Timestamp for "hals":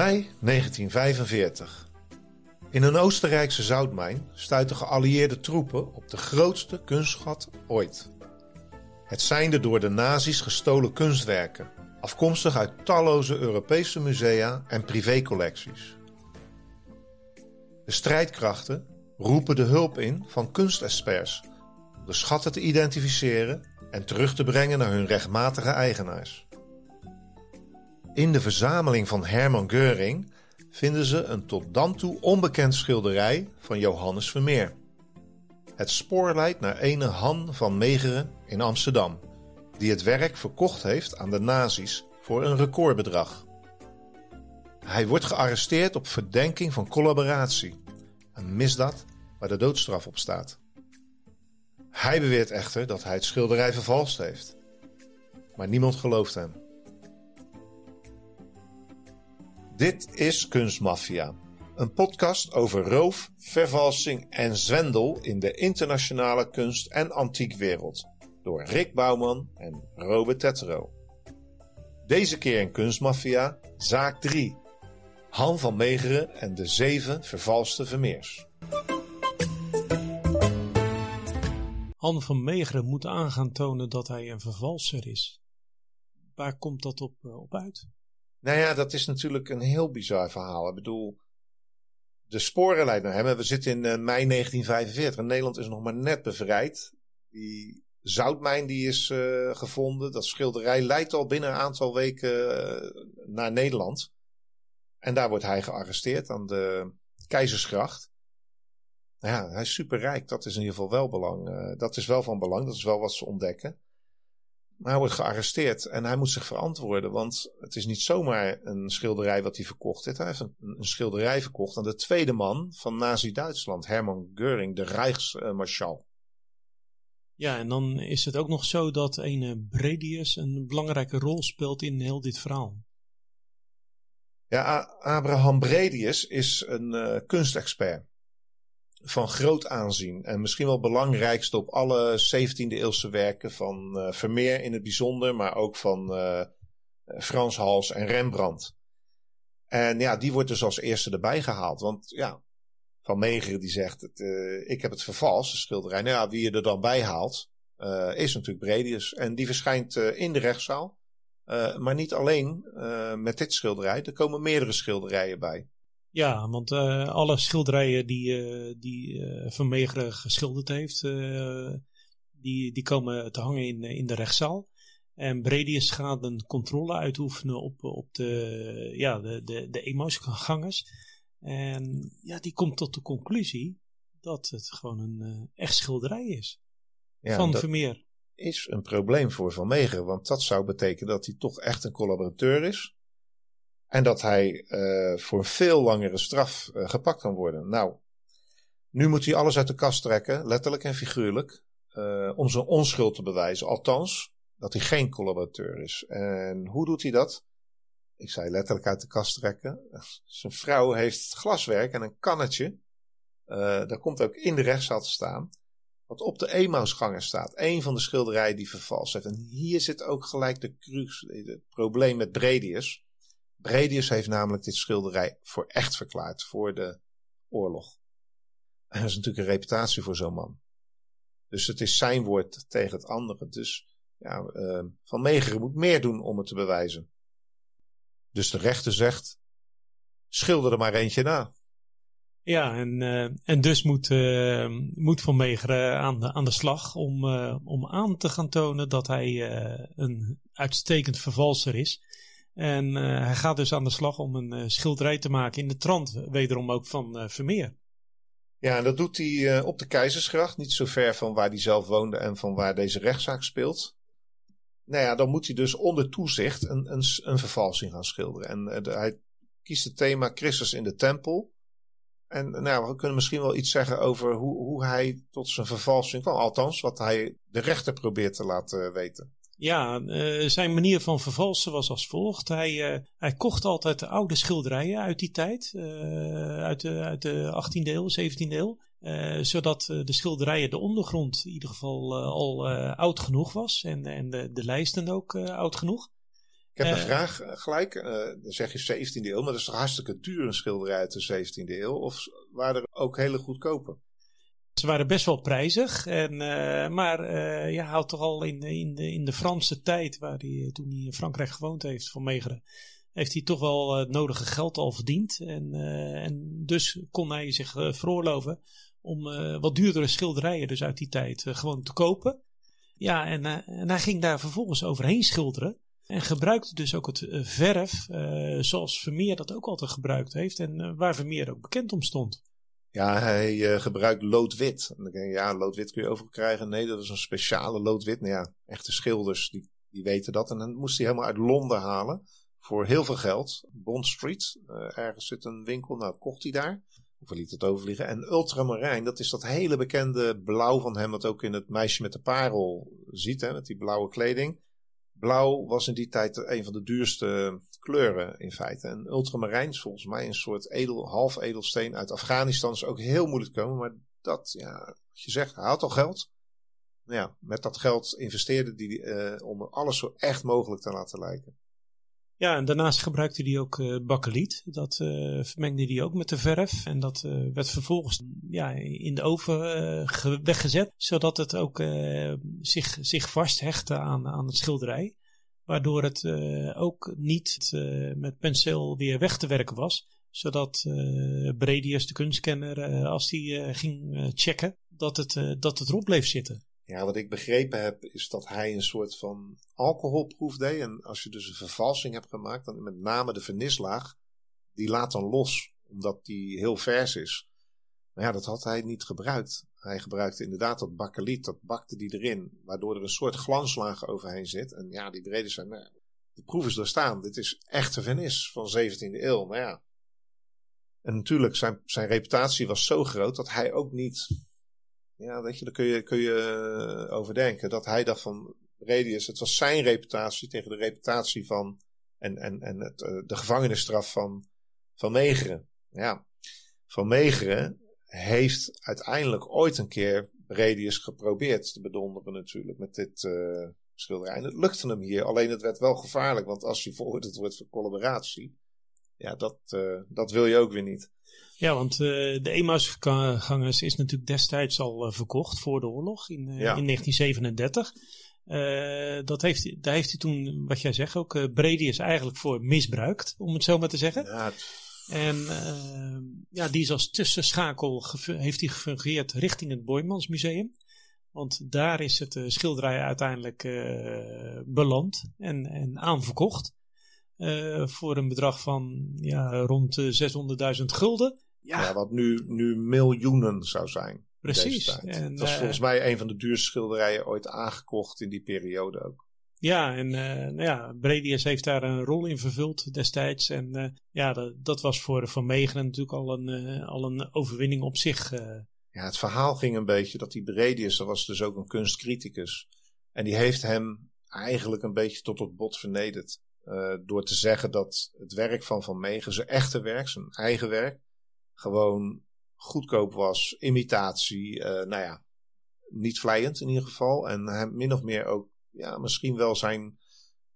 147.56-147.92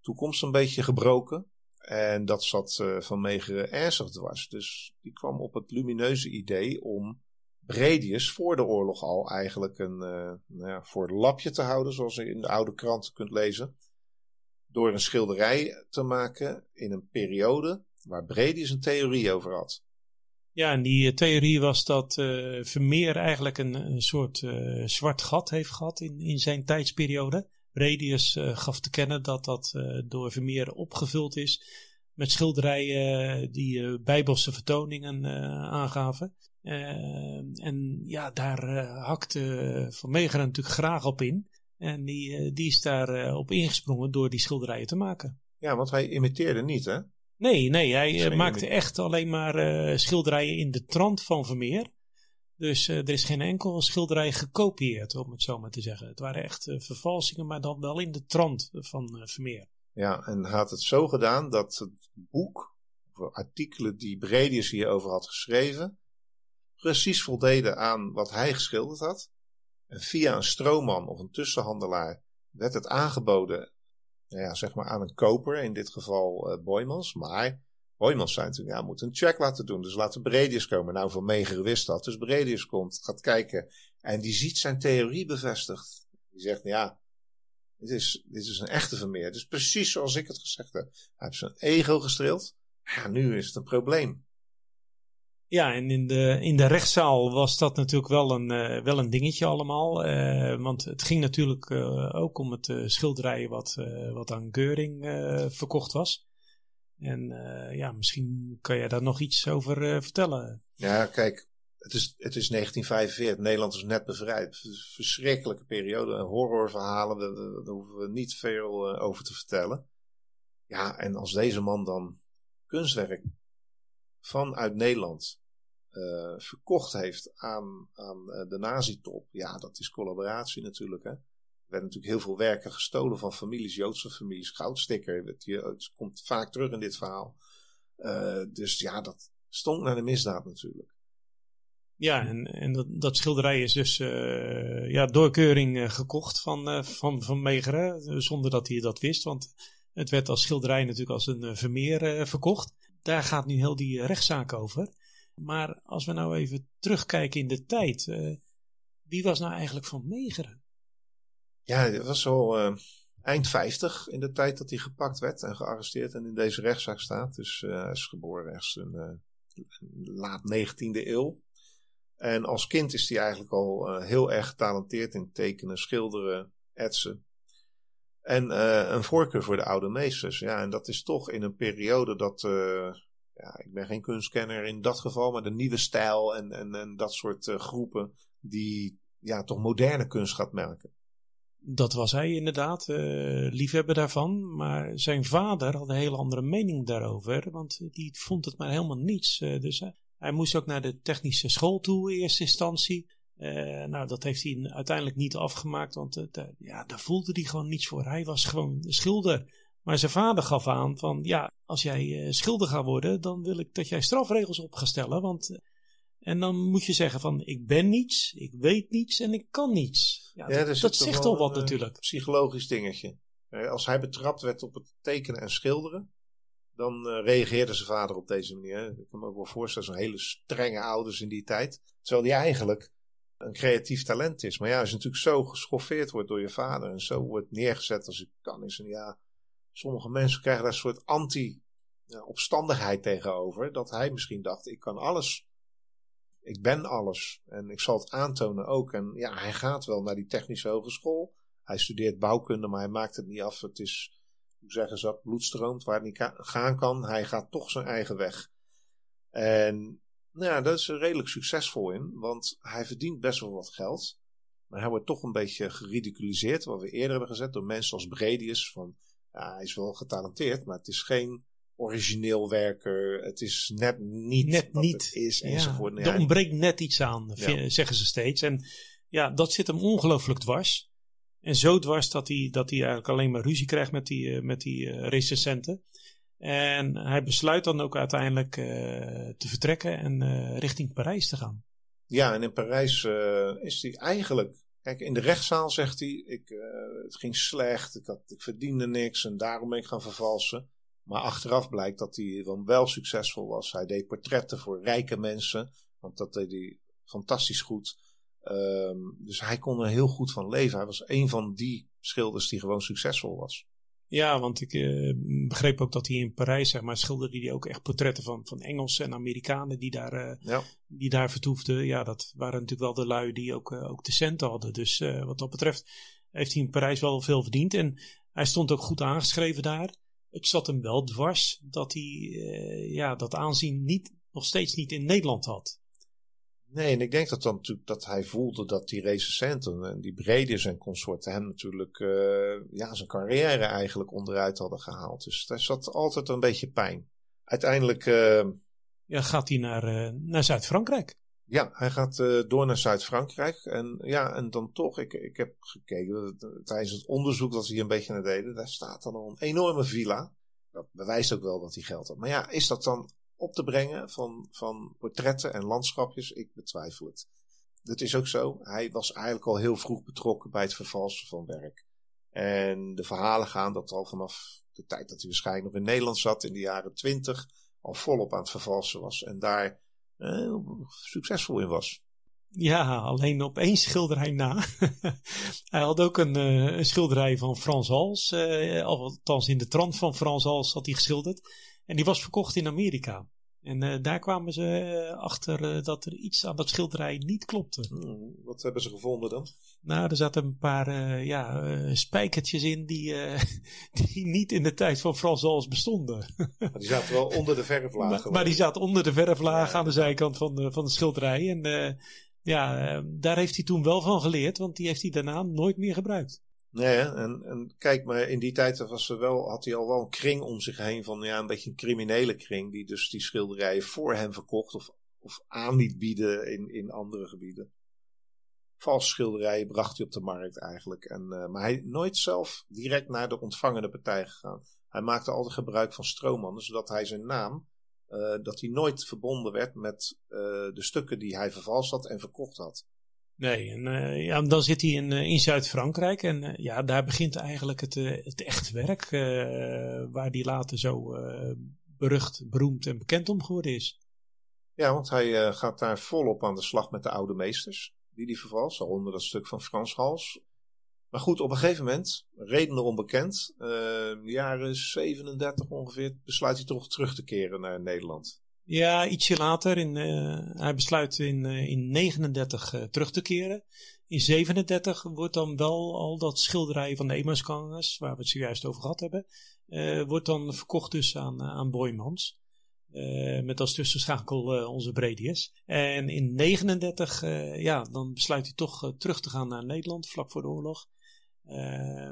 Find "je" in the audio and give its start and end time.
12.15-12.27, 216.85-216.93, 234.89-234.95, 236.41-236.49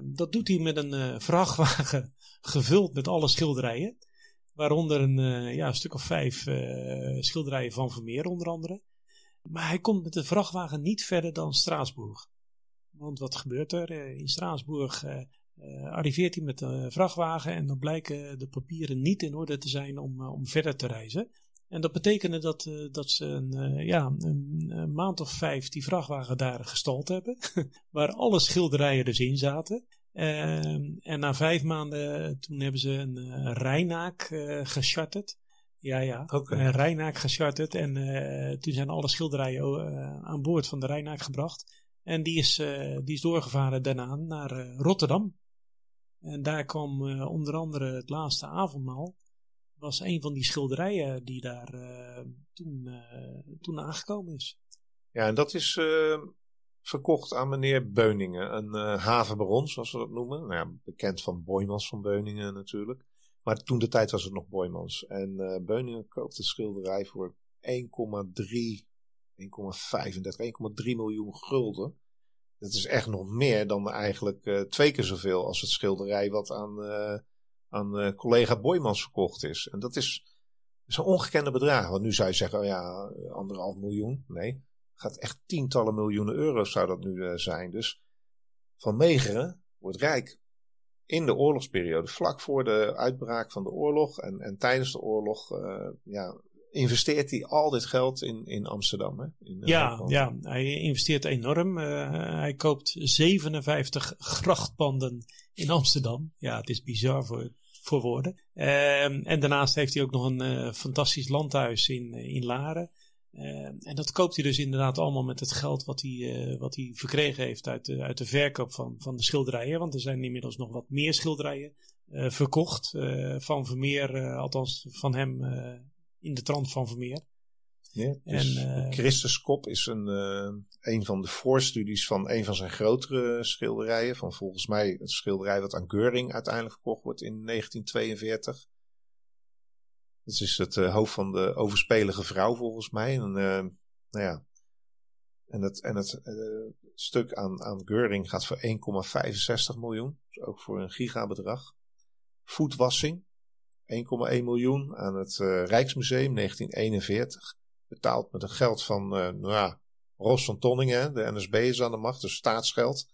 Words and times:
dat 0.02 0.32
doet 0.32 0.48
hij 0.48 0.58
met 0.58 0.76
een 0.76 1.20
vrachtwagen 1.20 2.14
gevuld 2.40 2.94
met 2.94 3.08
alle 3.08 3.28
schilderijen. 3.28 3.96
Waaronder 4.52 5.00
een, 5.00 5.16
ja, 5.54 5.66
een 5.66 5.74
stuk 5.74 5.94
of 5.94 6.02
vijf 6.02 6.46
schilderijen 7.20 7.72
van 7.72 7.90
Vermeer 7.90 8.24
onder 8.24 8.46
andere. 8.46 8.80
Maar 9.42 9.68
hij 9.68 9.78
komt 9.78 10.02
met 10.02 10.12
de 10.12 10.24
vrachtwagen 10.24 10.82
niet 10.82 11.04
verder 11.04 11.32
dan 11.32 11.52
Straatsburg. 11.52 12.26
Want 12.90 13.18
wat 13.18 13.34
gebeurt 13.34 13.72
er? 13.72 13.90
in 13.90 14.28
Straatsburg 14.28 15.04
arriveert 15.90 16.34
hij 16.34 16.44
met 16.44 16.58
de 16.58 16.86
vrachtwagen 16.90 17.52
en 17.52 17.66
dan 17.66 17.78
blijken 17.78 18.38
de 18.38 18.48
papieren 18.48 19.00
niet 19.00 19.22
in 19.22 19.34
orde 19.34 19.58
te 19.58 19.68
zijn 19.68 19.98
om, 19.98 20.26
om 20.26 20.46
verder 20.46 20.76
te 20.76 20.86
reizen. 20.86 21.30
En 21.72 21.80
dat 21.80 21.92
betekende 21.92 22.38
dat, 22.38 22.70
dat 22.90 23.10
ze 23.10 23.24
een, 23.24 23.74
ja, 23.86 24.14
een, 24.18 24.64
een, 24.68 24.92
maand 24.92 25.20
of 25.20 25.30
vijf 25.30 25.68
die 25.68 25.84
vrachtwagen 25.84 26.36
daar 26.36 26.64
gestald 26.64 27.08
hebben, 27.08 27.38
waar 27.90 28.12
alle 28.12 28.40
schilderijen 28.40 29.04
dus 29.04 29.20
in 29.20 29.36
zaten. 29.36 29.84
Ehm, 30.12 30.98
en 31.02 31.20
na 31.20 31.34
vijf 31.34 31.62
maanden, 31.62 32.38
toen 32.40 32.60
hebben 32.60 32.80
ze 32.80 32.90
een 32.90 33.52
Rijnaak 33.52 34.22
gecharterd. 34.62 35.38
Ja, 35.78 35.98
ja, 35.98 36.24
okay. 36.26 36.58
een 36.58 36.70
Rijnaak 36.70 37.16
gecharterd. 37.16 37.74
En 37.74 37.94
toen 38.60 38.72
zijn 38.72 38.88
alle 38.88 39.08
schilderijen 39.08 40.24
aan 40.24 40.42
boord 40.42 40.66
van 40.66 40.80
de 40.80 40.86
Rijnaak 40.86 41.22
gebracht. 41.22 41.84
En 42.02 42.22
die 42.22 42.38
is, 42.38 42.56
die 43.04 43.14
is 43.14 43.20
doorgevaren 43.20 43.82
daarna 43.82 44.16
naar 44.16 44.76
Rotterdam. 44.76 45.36
En 46.20 46.42
daar 46.42 46.64
kwam 46.64 47.20
onder 47.22 47.54
andere 47.54 47.94
het 47.94 48.08
laatste 48.08 48.46
avondmaal. 48.46 49.14
Was 49.74 50.00
een 50.00 50.20
van 50.20 50.32
die 50.32 50.44
schilderijen 50.44 51.24
die 51.24 51.40
daar 51.40 51.74
toen, 52.52 53.02
toen 53.60 53.80
aangekomen 53.80 54.34
is. 54.34 54.58
Ja, 55.10 55.26
en 55.26 55.34
dat 55.34 55.54
is 55.54 55.78
verkocht 56.82 57.34
aan 57.34 57.48
meneer 57.48 57.92
Beuningen. 57.92 58.56
Een 58.56 58.98
havenbaron, 58.98 59.68
zoals 59.68 59.92
we 59.92 59.98
dat 59.98 60.10
noemen. 60.10 60.40
Nou 60.40 60.54
ja, 60.54 60.72
bekend 60.84 61.22
van 61.22 61.44
Boymans 61.44 61.88
van 61.88 62.02
Beuningen 62.02 62.54
natuurlijk. 62.54 63.04
Maar 63.42 63.56
toen 63.56 63.78
de 63.78 63.88
tijd 63.88 64.10
was 64.10 64.24
het 64.24 64.32
nog 64.32 64.48
Boymans. 64.48 65.06
En 65.06 65.36
Beuningen 65.66 66.08
koopt 66.08 66.36
de 66.36 66.42
schilderij 66.42 67.04
voor 67.04 67.34
1,3, 67.60 68.84
1,35, 69.36 69.48
1,3 70.84 70.96
miljoen 70.96 71.36
gulden. 71.36 71.96
Dat 72.62 72.72
is 72.72 72.86
echt 72.86 73.06
nog 73.06 73.28
meer 73.28 73.66
dan 73.66 73.90
eigenlijk 73.90 74.46
uh, 74.46 74.60
twee 74.60 74.90
keer 74.90 75.04
zoveel 75.04 75.46
als 75.46 75.60
het 75.60 75.70
schilderij 75.70 76.30
wat 76.30 76.50
aan, 76.50 76.78
uh, 76.78 77.18
aan 77.68 78.00
uh, 78.00 78.12
collega 78.12 78.60
Boymans 78.60 79.02
verkocht 79.02 79.44
is. 79.44 79.68
En 79.68 79.78
dat 79.78 79.96
is 79.96 80.24
zo'n 80.86 81.04
ongekende 81.04 81.50
bedrag. 81.50 81.88
Want 81.88 82.02
nu 82.02 82.12
zou 82.12 82.28
je 82.28 82.34
zeggen, 82.34 82.58
oh 82.58 82.64
ja, 82.64 83.12
anderhalf 83.32 83.76
miljoen. 83.76 84.24
Nee, 84.28 84.62
gaat 85.02 85.18
echt 85.18 85.38
tientallen 85.46 85.94
miljoenen 85.94 86.34
euro's 86.34 86.72
zou 86.72 86.86
dat 86.86 87.04
nu 87.04 87.38
zijn. 87.38 87.70
Dus 87.70 88.02
Van 88.76 88.96
Meegeren 88.96 89.62
wordt 89.78 90.00
rijk 90.00 90.38
in 91.06 91.26
de 91.26 91.34
oorlogsperiode, 91.34 92.08
vlak 92.08 92.40
voor 92.40 92.64
de 92.64 92.96
uitbraak 92.96 93.52
van 93.52 93.62
de 93.62 93.70
oorlog 93.70 94.18
en, 94.18 94.40
en 94.40 94.56
tijdens 94.58 94.92
de 94.92 95.00
oorlog, 95.00 95.48
ja, 96.02 96.40
investeert 96.72 97.30
hij 97.30 97.44
al 97.44 97.70
dit 97.70 97.84
geld 97.84 98.22
in, 98.22 98.46
in 98.46 98.66
Amsterdam. 98.66 99.18
Hè? 99.18 99.26
In, 99.38 99.56
uh, 99.60 99.66
ja, 99.66 100.02
ja, 100.06 100.36
hij 100.40 100.64
investeert 100.64 101.24
enorm. 101.24 101.78
Uh, 101.78 102.10
hij 102.40 102.54
koopt 102.54 102.96
57 102.98 104.14
grachtpanden 104.18 105.24
in 105.54 105.70
Amsterdam. 105.70 106.32
Ja, 106.38 106.56
het 106.56 106.68
is 106.68 106.82
bizar 106.82 107.24
voor, 107.24 107.50
voor 107.82 108.00
woorden. 108.00 108.40
Uh, 108.54 109.28
en 109.28 109.40
daarnaast 109.40 109.74
heeft 109.74 109.94
hij 109.94 110.02
ook 110.02 110.10
nog 110.10 110.24
een 110.24 110.74
fantastisch 110.74 111.28
landhuis 111.28 111.88
in, 111.88 112.14
in 112.14 112.44
Laren. 112.44 112.90
Ehm, 113.32 113.76
en 113.80 113.94
dat 113.94 114.12
koopt 114.12 114.34
hij 114.34 114.44
dus 114.44 114.58
inderdaad 114.58 114.98
allemaal 114.98 115.22
met 115.22 115.40
het 115.40 115.52
geld 115.52 115.84
wat 115.84 116.00
hij, 116.00 116.56
wat 116.58 116.76
hij 116.76 116.90
verkregen 116.94 117.44
heeft 117.44 117.68
uit 117.68 117.84
de, 117.84 118.02
uit 118.02 118.18
de 118.18 118.26
verkoop 118.26 118.72
van, 118.72 118.94
van 118.98 119.16
de 119.16 119.22
schilderijen. 119.22 119.78
Want 119.78 119.94
er 119.94 120.00
zijn 120.00 120.24
inmiddels 120.24 120.56
nog 120.56 120.72
wat 120.72 120.90
meer 120.90 121.14
schilderijen 121.14 121.72
verkocht. 122.10 122.90
van 123.38 123.66
Vermeer, 123.66 124.36
althans 124.36 124.86
van 124.88 125.14
hem 125.14 125.44
in 126.20 126.34
de 126.34 126.42
trant 126.42 126.72
van 126.72 126.88
Vermeer. 126.88 127.20
Ja, 127.92 128.14
dus 128.24 128.56
en, 128.56 128.92
Christus 128.92 129.40
Kop 129.40 129.66
is 129.66 129.86
een, 129.86 130.06
een 130.80 131.04
van 131.04 131.22
de 131.22 131.28
voorstudies 131.28 132.06
van 132.06 132.30
een 132.30 132.44
van 132.44 132.54
zijn 132.54 132.70
grotere 132.70 133.44
schilderijen. 133.44 134.16
Van 134.16 134.32
volgens 134.32 134.66
mij 134.66 134.96
het 134.98 135.10
schilderij 135.10 135.60
wat 135.60 135.74
aan 135.74 135.90
Geuring 135.90 136.32
uiteindelijk 136.32 136.74
verkocht 136.74 137.02
wordt 137.02 137.22
in 137.22 137.46
1942. 137.46 138.66
Dat 140.24 140.40
is 140.40 140.58
het 140.58 140.74
hoofd 140.74 141.12
van 141.12 141.32
de 141.32 141.54
overspelige 141.54 142.22
vrouw 142.22 142.54
volgens 142.54 142.90
mij. 142.90 143.14
En, 143.18 143.32
nou 143.32 144.24
ja, 144.24 144.44
en 145.46 145.62
het, 145.62 145.80
en 145.80 145.96
het 145.96 146.20
stuk 146.94 147.32
aan, 147.32 147.62
aan 147.62 147.82
Geuring 147.84 148.30
gaat 148.30 148.46
voor 148.46 148.56
1,65 148.56 149.78
miljoen. 149.78 150.18
Dus 150.30 150.42
ook 150.42 150.60
voor 150.60 150.80
een 150.80 150.90
gigabedrag. 150.90 151.74
Voetwassing. 152.44 153.24
1,1 153.92 154.04
miljoen 154.42 154.96
aan 154.96 155.14
het 155.14 155.36
Rijksmuseum 155.68 156.34
1941. 156.34 157.54
Betaald 157.86 158.32
met 158.32 158.42
het 158.42 158.50
geld 158.50 158.82
van 158.82 159.08
nou 159.08 159.50
ja, 159.50 159.80
Ros 160.16 160.44
van 160.44 160.58
Tonningen. 160.58 161.14
De 161.14 161.32
NSB 161.32 161.54
is 161.54 161.82
aan 161.82 161.90
de 161.90 161.96
macht, 161.96 162.20
dus 162.20 162.34
staatsgeld. 162.34 163.08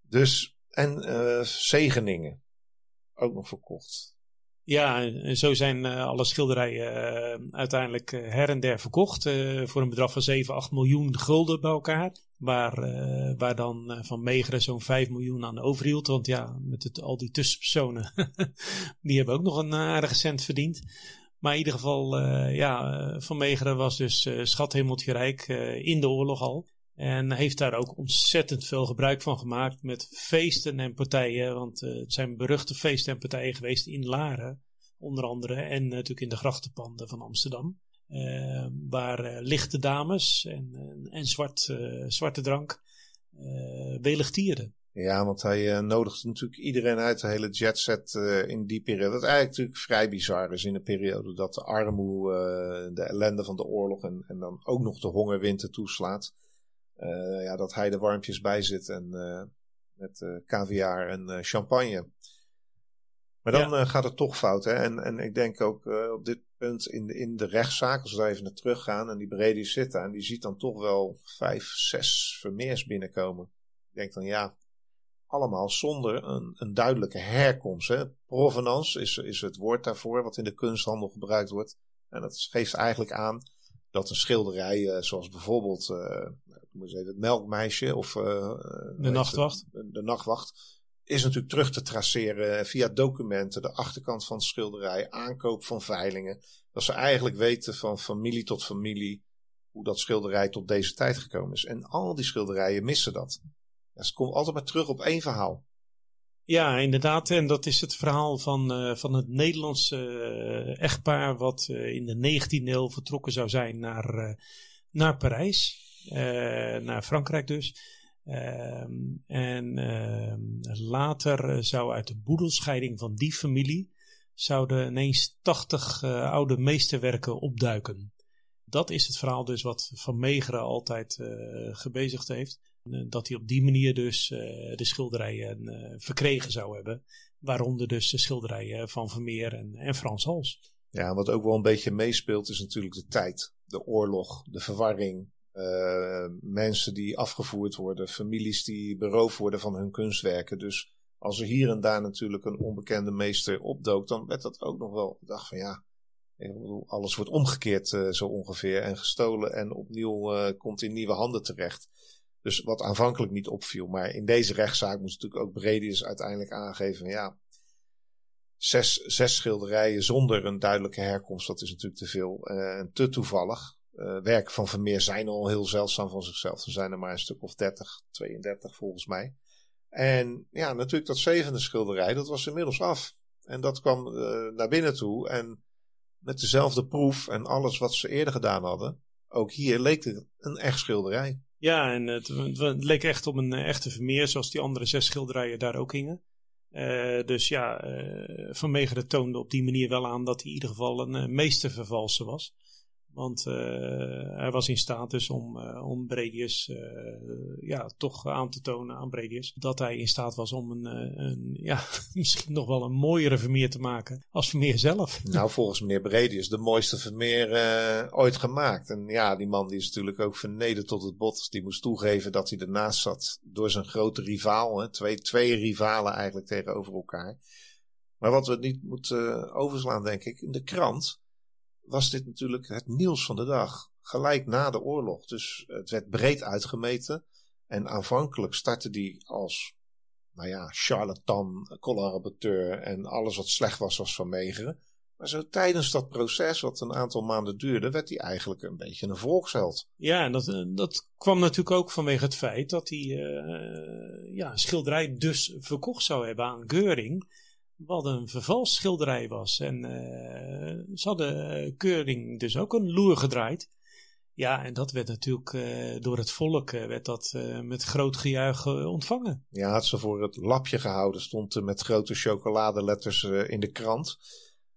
Dus, 0.00 0.56
en 0.68 1.02
Zegeningen. 1.46 2.42
Ook 3.14 3.34
nog 3.34 3.48
verkocht. 3.48 4.18
Ja, 4.70 5.02
en 5.02 5.36
zo 5.36 5.54
zijn 5.54 5.84
alle 5.84 6.24
schilderijen 6.24 7.48
uiteindelijk 7.50 8.10
her 8.10 8.48
en 8.48 8.60
der 8.60 8.80
verkocht. 8.80 9.22
voor 9.64 9.82
een 9.82 9.88
bedrag 9.88 10.12
van 10.12 10.22
7, 10.22 10.54
8 10.54 10.70
miljoen 10.70 11.18
gulden 11.18 11.60
bij 11.60 11.70
elkaar. 11.70 12.16
Waar, 12.38 12.74
waar 13.36 13.54
dan 13.54 13.98
Van 14.00 14.22
Meegeren 14.22 14.62
zo'n 14.62 14.80
5 14.80 15.08
miljoen 15.08 15.44
aan 15.44 15.58
overhield. 15.58 16.06
Want 16.06 16.26
ja, 16.26 16.58
met 16.60 16.82
het, 16.82 17.02
al 17.02 17.16
die 17.16 17.30
tussenpersonen, 17.30 18.12
die 19.02 19.16
hebben 19.16 19.34
ook 19.34 19.42
nog 19.42 19.56
een 19.56 19.74
aardige 19.74 20.14
cent 20.14 20.42
verdiend. 20.42 20.80
Maar 21.38 21.52
in 21.52 21.58
ieder 21.58 21.72
geval, 21.72 22.18
ja, 22.48 23.14
Van 23.20 23.36
Meegeren 23.36 23.76
was 23.76 23.96
dus 23.96 24.28
schathemeltje 24.42 25.12
rijk 25.12 25.48
in 25.82 26.00
de 26.00 26.08
oorlog 26.08 26.40
al. 26.40 26.66
En 27.00 27.32
heeft 27.32 27.58
daar 27.58 27.74
ook 27.74 27.98
ontzettend 27.98 28.64
veel 28.64 28.86
gebruik 28.86 29.22
van 29.22 29.38
gemaakt 29.38 29.82
met 29.82 30.08
feesten 30.12 30.80
en 30.80 30.94
partijen. 30.94 31.54
Want 31.54 31.80
het 31.80 32.12
zijn 32.12 32.36
beruchte 32.36 32.74
feesten 32.74 33.12
en 33.12 33.18
partijen 33.18 33.54
geweest 33.54 33.86
in 33.86 34.06
Laren, 34.06 34.62
onder 34.98 35.24
andere. 35.24 35.54
En 35.54 35.88
natuurlijk 35.88 36.20
in 36.20 36.28
de 36.28 36.36
grachtenpanden 36.36 37.08
van 37.08 37.20
Amsterdam. 37.20 37.78
Uh, 38.08 38.66
waar 38.88 39.24
uh, 39.24 39.40
lichte 39.40 39.78
dames 39.78 40.44
en, 40.44 40.72
en, 41.10 41.26
zwart, 41.26 41.68
uh, 41.70 42.04
zwarte 42.08 42.40
drank 42.40 42.82
weligtierden. 44.00 44.74
Ja, 44.92 45.24
want 45.24 45.42
hij 45.42 45.80
nodigde 45.80 46.28
natuurlijk 46.28 46.60
iedereen 46.60 46.98
uit, 46.98 47.20
de 47.20 47.28
hele 47.28 47.50
jetset 47.50 48.14
in 48.46 48.66
die 48.66 48.82
periode. 48.82 49.12
Wat 49.12 49.22
eigenlijk 49.22 49.50
natuurlijk 49.50 49.78
vrij 49.78 50.08
bizar 50.08 50.52
is 50.52 50.64
in 50.64 50.74
een 50.74 50.82
periode 50.82 51.34
dat 51.34 51.54
de 51.54 51.62
armoede, 51.62 52.90
de 52.94 53.02
ellende 53.02 53.44
van 53.44 53.56
de 53.56 53.64
oorlog 53.64 54.02
en, 54.02 54.24
en 54.28 54.38
dan 54.38 54.60
ook 54.64 54.80
nog 54.80 55.00
de 55.00 55.08
hongerwinter 55.08 55.70
toeslaat. 55.70 56.34
Ja, 57.42 57.56
dat 57.56 57.74
hij 57.74 57.92
er 57.92 57.98
warmpjes 57.98 58.40
bij 58.40 58.62
zit 58.62 58.88
en 58.88 59.08
met 59.92 60.24
caviar 60.46 61.08
en 61.08 61.44
champagne. 61.44 62.06
Maar 63.42 63.52
dan 63.52 63.70
ja. 63.70 63.84
gaat 63.84 64.04
het 64.04 64.16
toch 64.16 64.36
fout. 64.36 64.64
Hè? 64.64 64.72
En, 64.72 64.98
en 64.98 65.18
ik 65.18 65.34
denk 65.34 65.60
ook 65.60 65.86
op 66.12 66.24
dit 66.24 66.40
punt 66.56 66.86
in 66.86 67.06
de, 67.06 67.14
in 67.14 67.36
de 67.36 67.46
rechtszaak, 67.46 68.02
als 68.02 68.14
we 68.14 68.26
even 68.26 68.42
naar 68.42 68.52
terug 68.52 68.82
gaan 68.82 69.10
en 69.10 69.18
die 69.18 69.28
Brady 69.28 69.62
zit 69.62 69.92
daar 69.92 70.04
en 70.04 70.10
die 70.10 70.22
ziet 70.22 70.42
dan 70.42 70.56
toch 70.56 70.80
wel 70.80 71.20
vijf, 71.22 71.64
zes 71.64 72.38
vermeers 72.40 72.86
binnenkomen. 72.86 73.44
Ik 73.90 73.96
denk 73.96 74.12
dan 74.12 74.24
ja, 74.24 74.54
allemaal 75.26 75.70
zonder 75.70 76.24
een, 76.24 76.54
een 76.58 76.74
duidelijke 76.74 77.18
herkomst. 77.18 77.88
Hè. 77.88 78.08
Provenance 78.26 79.00
is, 79.00 79.16
is 79.16 79.40
het 79.40 79.56
woord 79.56 79.84
daarvoor 79.84 80.22
wat 80.22 80.36
in 80.36 80.44
de 80.44 80.54
kunsthandel 80.54 81.08
gebruikt 81.08 81.50
wordt. 81.50 81.78
En 82.08 82.20
dat 82.20 82.40
geeft 82.50 82.74
eigenlijk 82.74 83.12
aan 83.12 83.42
dat 83.90 84.10
een 84.10 84.16
schilderij, 84.16 84.78
uh, 84.78 85.00
zoals 85.00 85.28
bijvoorbeeld 85.28 85.88
uh, 85.88 86.26
even 86.74 87.06
het 87.06 87.18
melkmeisje 87.18 87.96
of 87.96 88.14
uh, 88.14 88.22
de 88.98 89.10
nachtwacht. 89.10 89.64
De, 89.72 89.88
de 89.90 90.02
nachtwacht 90.02 90.80
is 91.04 91.22
natuurlijk 91.22 91.50
terug 91.50 91.70
te 91.70 91.82
traceren 91.82 92.66
via 92.66 92.88
documenten, 92.88 93.62
de 93.62 93.72
achterkant 93.72 94.26
van 94.26 94.38
de 94.38 94.44
schilderij, 94.44 95.10
aankoop 95.10 95.64
van 95.64 95.82
veilingen. 95.82 96.40
Dat 96.72 96.82
ze 96.82 96.92
eigenlijk 96.92 97.36
weten 97.36 97.74
van 97.74 97.98
familie 97.98 98.44
tot 98.44 98.64
familie 98.64 99.22
hoe 99.70 99.84
dat 99.84 99.98
schilderij 99.98 100.48
tot 100.48 100.68
deze 100.68 100.94
tijd 100.94 101.18
gekomen 101.18 101.52
is. 101.52 101.64
En 101.64 101.84
al 101.84 102.14
die 102.14 102.24
schilderijen 102.24 102.84
missen 102.84 103.12
dat. 103.12 103.40
Ja, 103.94 104.02
ze 104.02 104.12
komen 104.12 104.34
altijd 104.34 104.54
maar 104.54 104.64
terug 104.64 104.88
op 104.88 105.00
één 105.00 105.20
verhaal. 105.20 105.64
Ja, 106.44 106.78
inderdaad. 106.78 107.30
En 107.30 107.46
dat 107.46 107.66
is 107.66 107.80
het 107.80 107.96
verhaal 107.96 108.38
van, 108.38 108.72
uh, 108.72 108.96
van 108.96 109.12
het 109.12 109.28
Nederlandse 109.28 109.96
uh, 109.96 110.82
echtpaar 110.82 111.36
wat 111.36 111.66
uh, 111.70 111.94
in 111.94 112.06
de 112.06 112.40
19e 112.40 112.64
eeuw 112.64 112.90
vertrokken 112.90 113.32
zou 113.32 113.48
zijn 113.48 113.78
naar, 113.78 114.38
naar 114.90 115.16
Parijs. 115.16 115.88
Naar 116.82 117.02
Frankrijk 117.02 117.46
dus. 117.46 117.74
Ehm, 118.24 118.92
en 119.26 119.78
ehm, 119.78 120.40
later 120.82 121.64
zou 121.64 121.92
uit 121.92 122.06
de 122.06 122.16
boedelscheiding 122.16 122.98
van 122.98 123.14
die 123.14 123.32
familie 123.32 123.90
zouden 124.34 124.86
ineens 124.86 125.38
80 125.42 126.02
uh, 126.02 126.30
oude 126.30 126.58
meesterwerken 126.58 127.40
opduiken. 127.40 128.12
Dat 128.64 128.90
is 128.90 129.06
het 129.06 129.16
verhaal 129.16 129.44
dus 129.44 129.62
wat 129.62 129.90
Van 129.94 130.18
Meegeren 130.18 130.60
altijd 130.60 131.18
gebezigd 131.72 132.28
heeft. 132.28 132.60
Dat 133.08 133.28
hij 133.28 133.36
op 133.36 133.48
die 133.48 133.62
manier 133.62 133.94
dus 133.94 134.28
de 134.76 134.84
schilderijen 134.84 135.58
verkregen 135.98 136.50
zou 136.50 136.74
hebben. 136.74 137.04
Waaronder 137.38 137.88
dus 137.88 138.10
de 138.10 138.18
schilderijen 138.18 138.88
van 138.88 139.08
Vermeer 139.08 139.54
en, 139.54 139.74
en 139.74 139.94
Frans 139.94 140.24
Hals. 140.24 140.72
Ja, 140.90 141.14
wat 141.14 141.30
ook 141.30 141.44
wel 141.44 141.54
een 141.54 141.62
beetje 141.62 141.90
meespeelt 141.90 142.48
is 142.48 142.60
natuurlijk 142.60 142.94
de 142.94 143.06
tijd. 143.06 143.54
De 143.64 143.86
oorlog, 143.86 144.42
de 144.42 144.60
verwarring, 144.60 145.30
uh, 145.60 146.26
mensen 146.40 146.94
die 146.94 147.18
afgevoerd 147.18 147.74
worden, 147.74 148.08
families 148.08 148.64
die 148.64 148.96
beroofd 148.96 149.38
worden 149.38 149.60
van 149.60 149.74
hun 149.74 149.90
kunstwerken. 149.90 150.58
Dus 150.58 150.94
als 151.18 151.40
er 151.40 151.46
hier 151.46 151.68
en 151.68 151.80
daar 151.80 152.00
natuurlijk 152.00 152.44
een 152.44 152.58
onbekende 152.58 153.10
meester 153.10 153.60
opdook, 153.60 154.08
dan 154.08 154.26
werd 154.26 154.42
dat 154.42 154.60
ook 154.60 154.78
nog 154.78 154.92
wel. 154.92 155.18
Ik 155.20 155.26
dacht 155.26 155.48
van 155.48 155.58
ja, 155.58 155.84
alles 156.86 157.14
wordt 157.14 157.30
omgekeerd 157.30 157.92
uh, 157.92 158.10
zo 158.10 158.26
ongeveer 158.26 158.82
en 158.82 158.96
gestolen 158.96 159.52
en 159.52 159.72
opnieuw 159.72 160.34
uh, 160.34 160.58
komt 160.58 160.82
in 160.82 160.92
nieuwe 160.92 161.12
handen 161.12 161.42
terecht. 161.42 161.88
Dus 162.42 162.60
wat 162.60 162.82
aanvankelijk 162.82 163.32
niet 163.32 163.48
opviel, 163.48 163.86
maar 163.86 164.14
in 164.14 164.24
deze 164.24 164.54
rechtszaak 164.54 165.00
moest 165.00 165.22
natuurlijk 165.22 165.48
ook 165.48 165.62
Bredius 165.62 166.04
uiteindelijk 166.04 166.50
aangeven: 166.50 167.06
ja, 167.06 167.36
zes, 168.56 168.94
zes 168.94 169.36
schilderijen 169.36 170.02
zonder 170.02 170.44
een 170.44 170.58
duidelijke 170.58 171.00
herkomst, 171.00 171.46
dat 171.46 171.62
is 171.62 171.70
natuurlijk 171.70 172.00
te 172.00 172.06
veel 172.06 172.46
en 172.46 172.90
te 172.92 173.08
toevallig 173.08 173.78
werken 174.22 174.52
van 174.52 174.68
Vermeer 174.68 175.00
zijn 175.00 175.28
al 175.28 175.48
heel 175.48 175.66
zeldzaam 175.66 176.08
van 176.08 176.22
zichzelf. 176.22 176.66
Er 176.66 176.72
zijn 176.72 176.92
er 176.92 176.98
maar 176.98 177.12
een 177.12 177.18
stuk 177.18 177.42
of 177.42 177.54
30, 177.54 178.00
32 178.10 178.76
volgens 178.76 179.06
mij. 179.06 179.34
En 179.88 180.46
ja, 180.50 180.72
natuurlijk 180.72 181.06
dat 181.06 181.18
zevende 181.18 181.58
schilderij, 181.58 182.14
dat 182.14 182.28
was 182.28 182.46
inmiddels 182.46 182.80
af. 182.80 183.14
En 183.44 183.60
dat 183.60 183.80
kwam 183.80 184.06
uh, 184.06 184.52
naar 184.56 184.68
binnen 184.68 184.94
toe. 184.94 185.28
En 185.28 185.62
met 186.18 186.40
dezelfde 186.40 186.86
proef 186.86 187.28
en 187.28 187.44
alles 187.44 187.78
wat 187.78 187.94
ze 187.94 188.08
eerder 188.08 188.32
gedaan 188.32 188.64
hadden, 188.64 189.02
ook 189.28 189.52
hier 189.52 189.78
leek 189.78 190.04
het 190.04 190.26
een 190.38 190.56
echt 190.56 190.78
schilderij. 190.78 191.40
Ja, 191.56 191.92
en 191.92 192.06
het, 192.06 192.28
het 192.28 192.84
leek 192.84 193.04
echt 193.04 193.26
op 193.26 193.36
een 193.36 193.52
echte 193.52 193.90
Vermeer, 193.90 194.28
zoals 194.28 194.50
die 194.50 194.60
andere 194.60 194.86
zes 194.86 195.06
schilderijen 195.06 195.58
daar 195.58 195.76
ook 195.76 195.92
hingen. 195.92 196.22
Dus 197.26 197.48
ja, 197.48 197.84
uh, 197.84 198.48
Van 198.54 198.70
Meegeren 198.70 199.08
toonde 199.08 199.38
op 199.38 199.50
die 199.50 199.64
manier 199.64 199.88
wel 199.88 200.06
aan 200.06 200.24
dat 200.24 200.40
hij 200.40 200.48
in 200.48 200.54
ieder 200.54 200.68
geval 200.68 201.00
een 201.00 201.34
meestervervalser 201.34 202.26
was. 202.26 202.54
Want 203.12 203.44
uh, 203.46 203.54
hij 204.36 204.50
was 204.50 204.68
in 204.68 204.76
staat 204.76 205.10
dus 205.10 205.30
om, 205.30 205.56
uh, 205.56 205.88
om 205.88 206.06
Bredius 206.06 206.68
uh, 206.68 206.78
ja, 207.60 207.90
toch 207.96 208.26
aan 208.26 208.50
te 208.50 208.60
tonen 208.60 208.96
aan 208.96 209.10
Bredius 209.10 209.52
dat 209.54 209.78
hij 209.78 209.96
in 209.96 210.08
staat 210.08 210.34
was 210.34 210.52
om 210.52 210.70
een, 210.70 210.84
een 211.24 211.56
ja, 211.60 211.84
misschien 212.12 212.52
nog 212.52 212.66
wel 212.66 212.82
een 212.82 212.92
mooiere 212.92 213.38
Vermeer 213.38 213.70
te 213.70 213.78
maken 213.78 214.24
als 214.30 214.50
Vermeer 214.50 214.78
zelf. 214.78 215.24
Nou, 215.24 215.50
volgens 215.50 215.80
meneer 215.80 216.00
Bredius 216.00 216.48
de 216.48 216.58
mooiste 216.58 216.98
Vermeer 216.98 217.48
ooit 218.12 218.36
gemaakt. 218.36 218.90
En 218.90 219.04
ja, 219.06 219.36
die 219.36 219.48
man 219.48 219.68
die 219.68 219.78
is 219.78 219.86
natuurlijk 219.86 220.20
ook 220.20 220.36
vernederd 220.36 220.86
tot 220.86 221.02
het 221.02 221.16
bot. 221.16 221.50
Die 221.50 221.62
moest 221.62 221.82
toegeven 221.82 222.32
dat 222.32 222.50
hij 222.50 222.58
ernaast 222.58 223.00
zat 223.00 223.38
door 223.42 223.70
zijn 223.70 223.84
grote 223.84 224.22
rivaal. 224.22 224.78
Hè. 224.78 224.90
Twee, 224.90 225.16
twee 225.16 225.54
rivalen 225.54 226.12
eigenlijk 226.12 226.46
tegenover 226.46 226.94
elkaar. 226.94 227.38
Maar 228.18 228.30
wat 228.30 228.46
we 228.46 228.56
niet 228.56 228.82
moeten 228.82 229.52
overslaan, 229.52 230.04
denk 230.04 230.24
ik, 230.24 230.40
in 230.40 230.52
de 230.52 230.62
krant 230.62 231.20
was 231.90 232.10
dit 232.10 232.26
natuurlijk 232.26 232.68
het 232.68 232.86
nieuws 232.86 233.24
van 233.24 233.36
de 233.36 233.44
dag. 233.44 233.90
Gelijk 234.00 234.46
na 234.46 234.70
de 234.70 234.80
oorlog. 234.80 235.26
Dus 235.26 235.64
het 235.66 235.90
werd 235.90 236.10
breed 236.10 236.42
uitgemeten. 236.42 237.24
En 237.66 237.88
aanvankelijk 237.88 238.54
startte 238.54 238.90
die 238.90 239.22
als, 239.26 239.74
nou 240.32 240.48
ja, 240.48 240.68
charlatan, 240.68 241.76
collaborateur 241.80 242.78
en 242.78 243.06
alles 243.06 243.36
wat 243.36 243.48
slecht 243.48 243.78
was, 243.78 243.96
was 243.96 244.14
van 244.14 244.28
Megeren. 244.28 244.78
Maar 245.16 245.28
zo 245.28 245.48
tijdens 245.48 245.90
dat 245.90 246.08
proces, 246.08 246.60
wat 246.60 246.80
een 246.80 246.94
aantal 246.94 247.22
maanden 247.22 247.58
duurde, 247.58 247.90
werd 247.90 248.08
hij 248.08 248.18
eigenlijk 248.18 248.62
een 248.62 248.76
beetje 248.76 249.08
een 249.08 249.16
volksheld. 249.16 249.88
Ja, 249.96 250.24
en 250.24 250.32
dat, 250.32 250.48
eh, 250.48 250.62
dat 250.66 251.08
kwam 251.16 251.38
natuurlijk 251.38 251.70
ook 251.70 251.90
vanwege 251.90 252.24
het 252.24 252.34
feit 252.34 252.70
dat 252.70 252.88
hij 252.88 252.98
uh, 252.98 254.34
ja, 254.34 254.52
een 254.52 254.58
schilderij 254.58 255.14
dus 255.14 255.54
verkocht 255.58 256.04
zou 256.04 256.26
hebben 256.26 256.44
aan 256.44 256.64
Geuring 256.66 257.28
wat 257.86 258.04
een 258.04 258.28
vervalsschilderij 258.28 259.28
was. 259.28 259.60
En 259.60 259.82
ze 260.94 261.08
hadden 261.08 261.76
Keuring 261.76 262.40
dus 262.40 262.56
ook 262.56 262.72
een 262.72 262.92
loer 262.92 263.16
gedraaid. 263.16 263.70
Ja, 264.34 264.64
en 264.64 264.74
dat 264.74 264.90
werd 264.90 265.08
natuurlijk 265.08 265.50
door 266.02 266.16
het 266.16 266.30
volk 266.30 266.70
werd 266.70 267.04
dat, 267.04 267.34
met 267.62 267.82
groot 267.82 268.16
gejuich 268.16 268.66
ontvangen. 268.66 269.44
Ja, 269.50 269.70
had 269.70 269.86
ze 269.86 269.98
voor 269.98 270.22
het 270.22 270.36
lapje 270.36 270.78
gehouden, 270.78 271.20
stond 271.20 271.62
met 271.62 271.80
grote 271.80 272.14
chocoladeletters 272.14 273.22
in 273.22 273.60
de 273.60 273.70
krant. 273.72 274.18